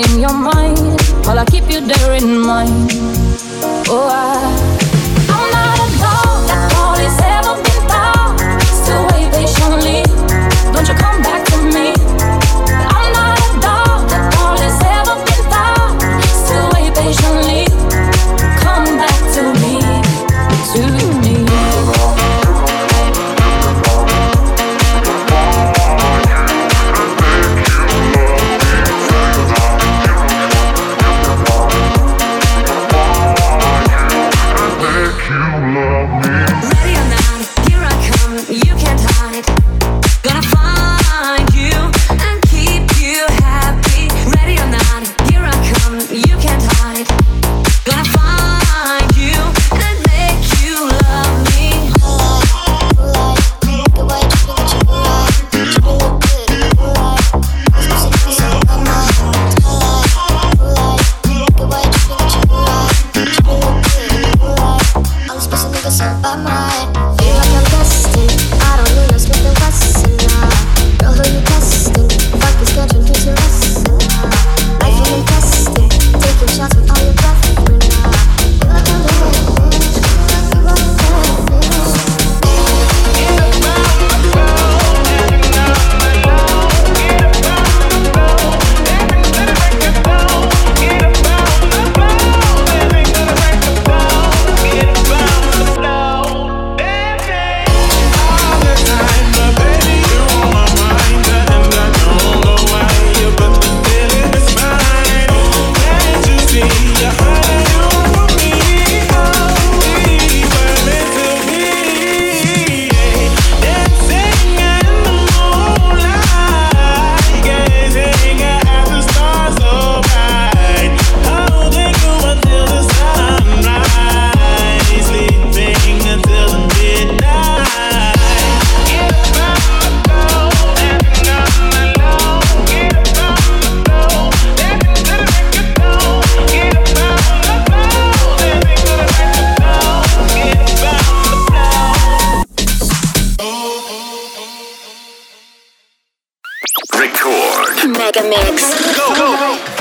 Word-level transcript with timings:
in 0.00 0.20
your 0.20 0.32
mind 0.32 0.78
while 1.26 1.38
I 1.38 1.44
keep 1.44 1.68
you 1.70 1.80
there 1.80 2.14
in 2.14 2.38
mind. 2.38 2.90
Oh, 3.88 4.08
I. 4.10 4.69
Go, 148.50 149.14
go, 149.14 149.36
go. 149.36 149.79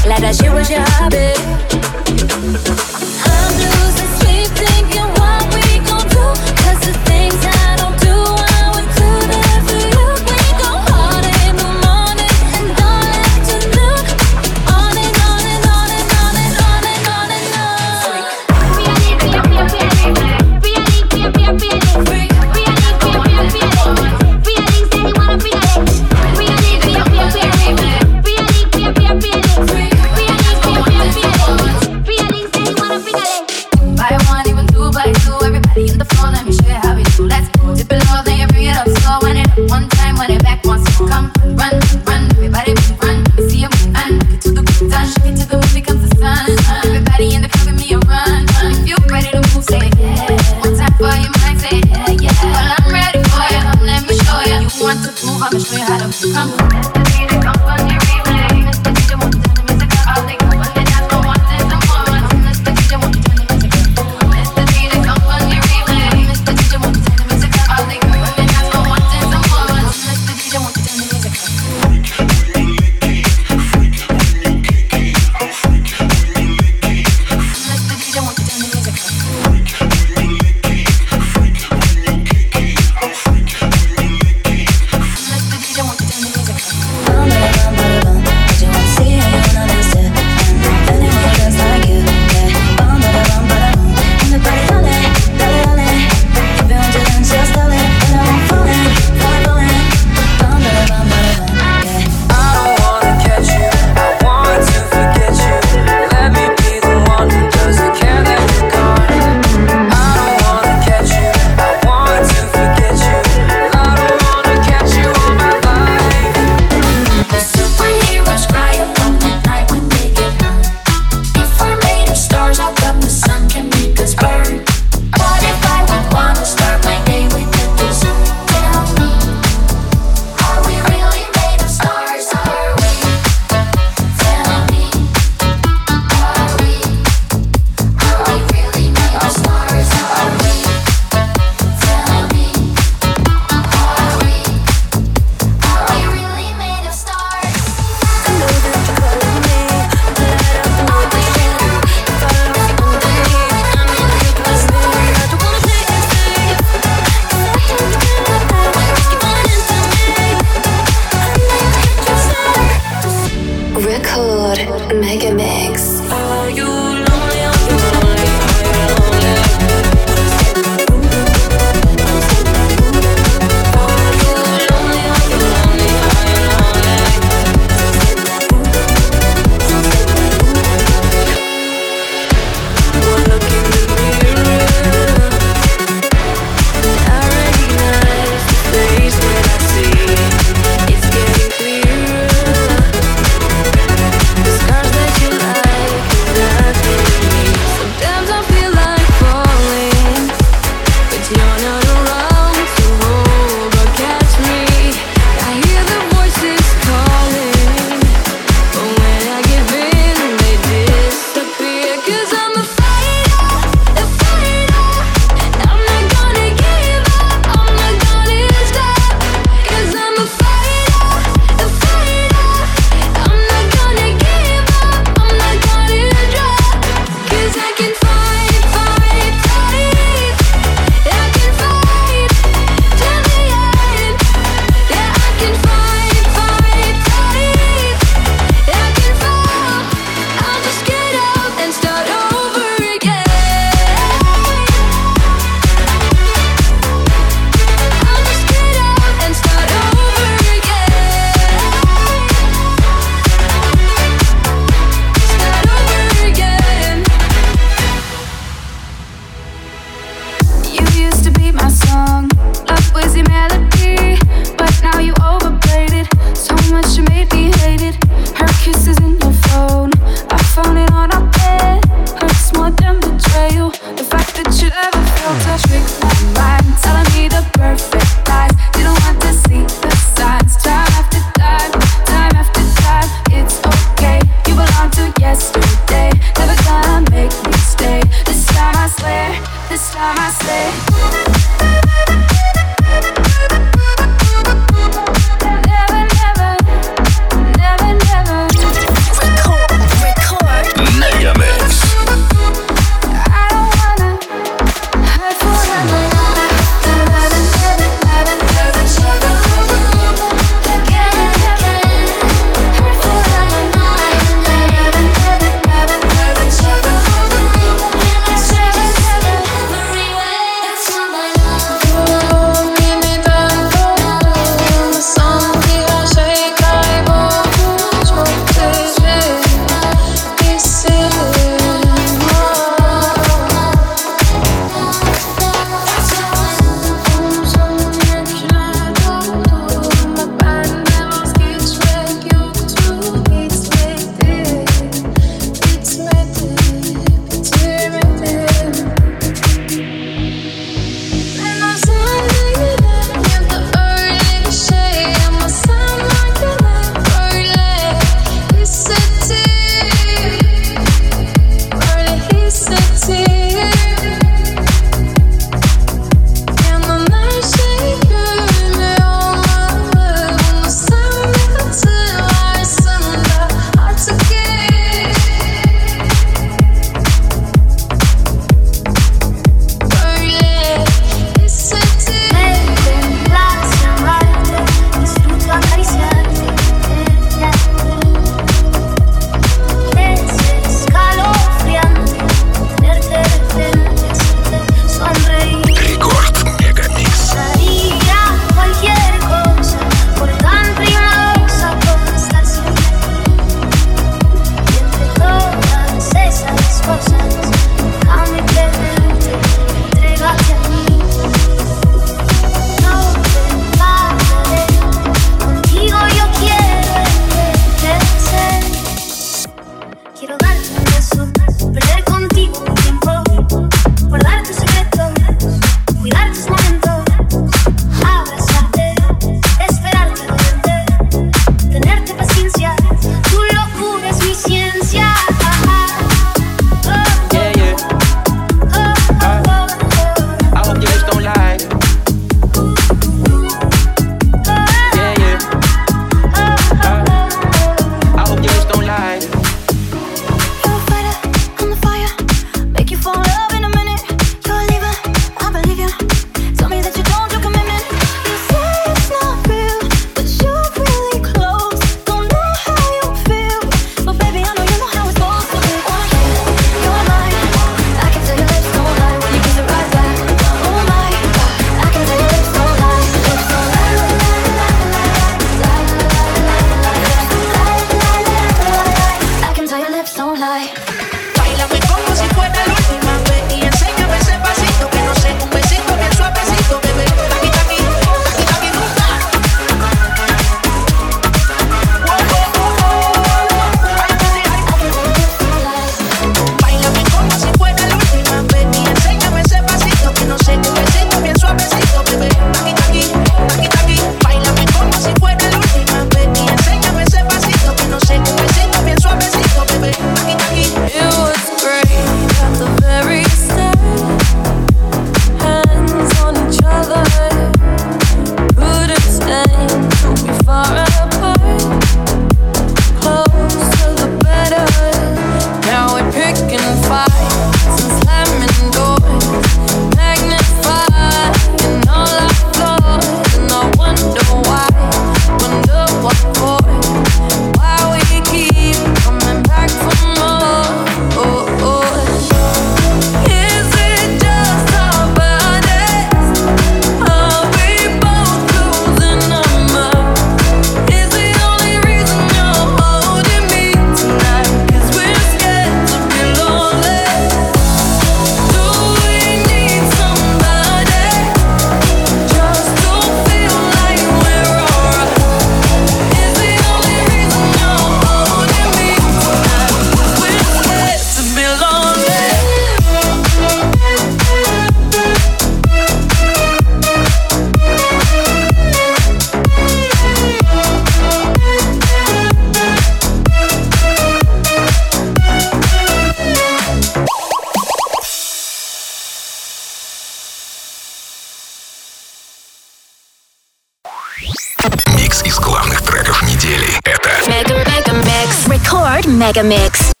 Микс 594.97 595.23
из 595.23 595.39
главных 595.39 595.81
треков 595.81 596.21
недели. 596.23 596.67
Это 596.83 597.53
Мега 597.53 598.51
Рекорд 598.71 599.05
Мега 599.05 600.00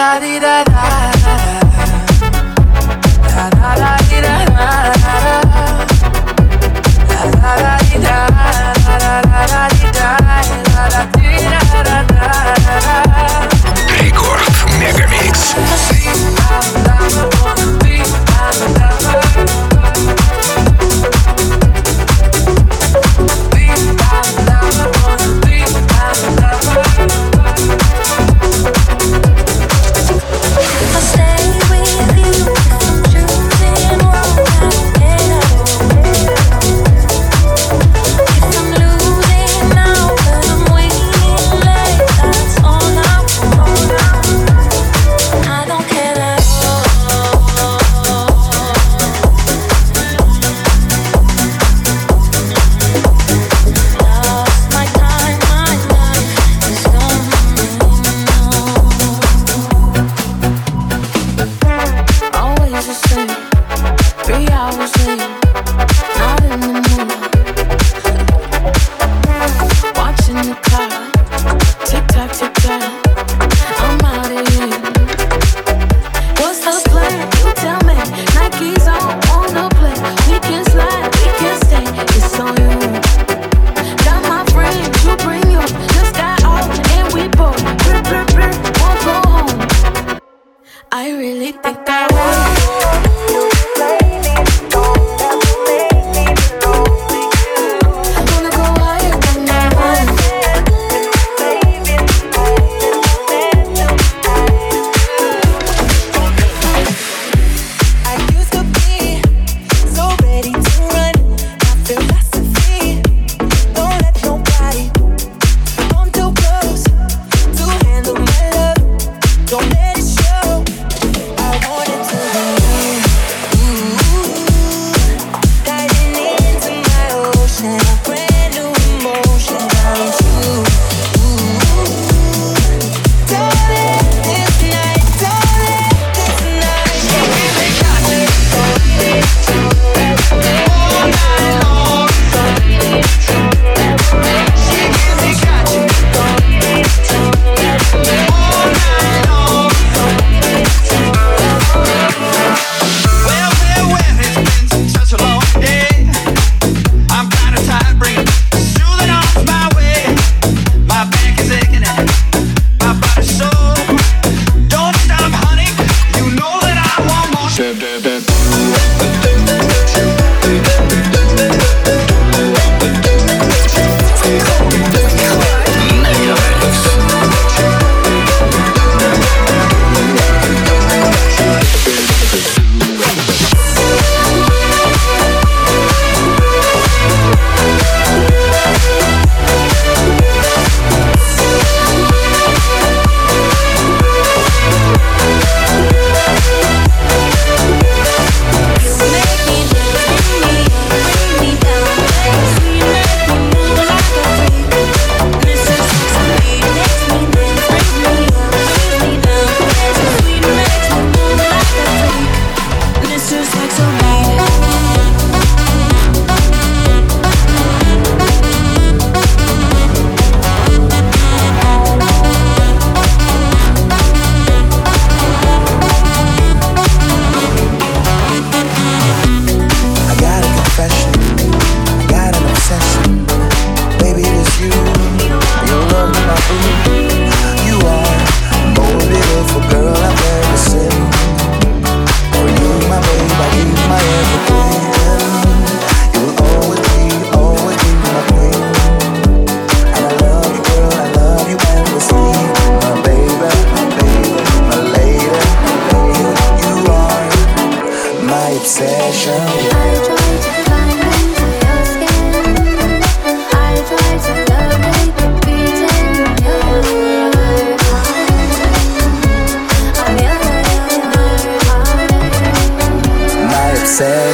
da 0.00 0.20
dee 0.20 0.40
da 0.40 0.69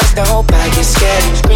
just 0.00 0.14
The 0.16 0.24
whole 0.24 0.42
bag 0.42 0.78
is 0.78 0.88
scared 0.88 1.47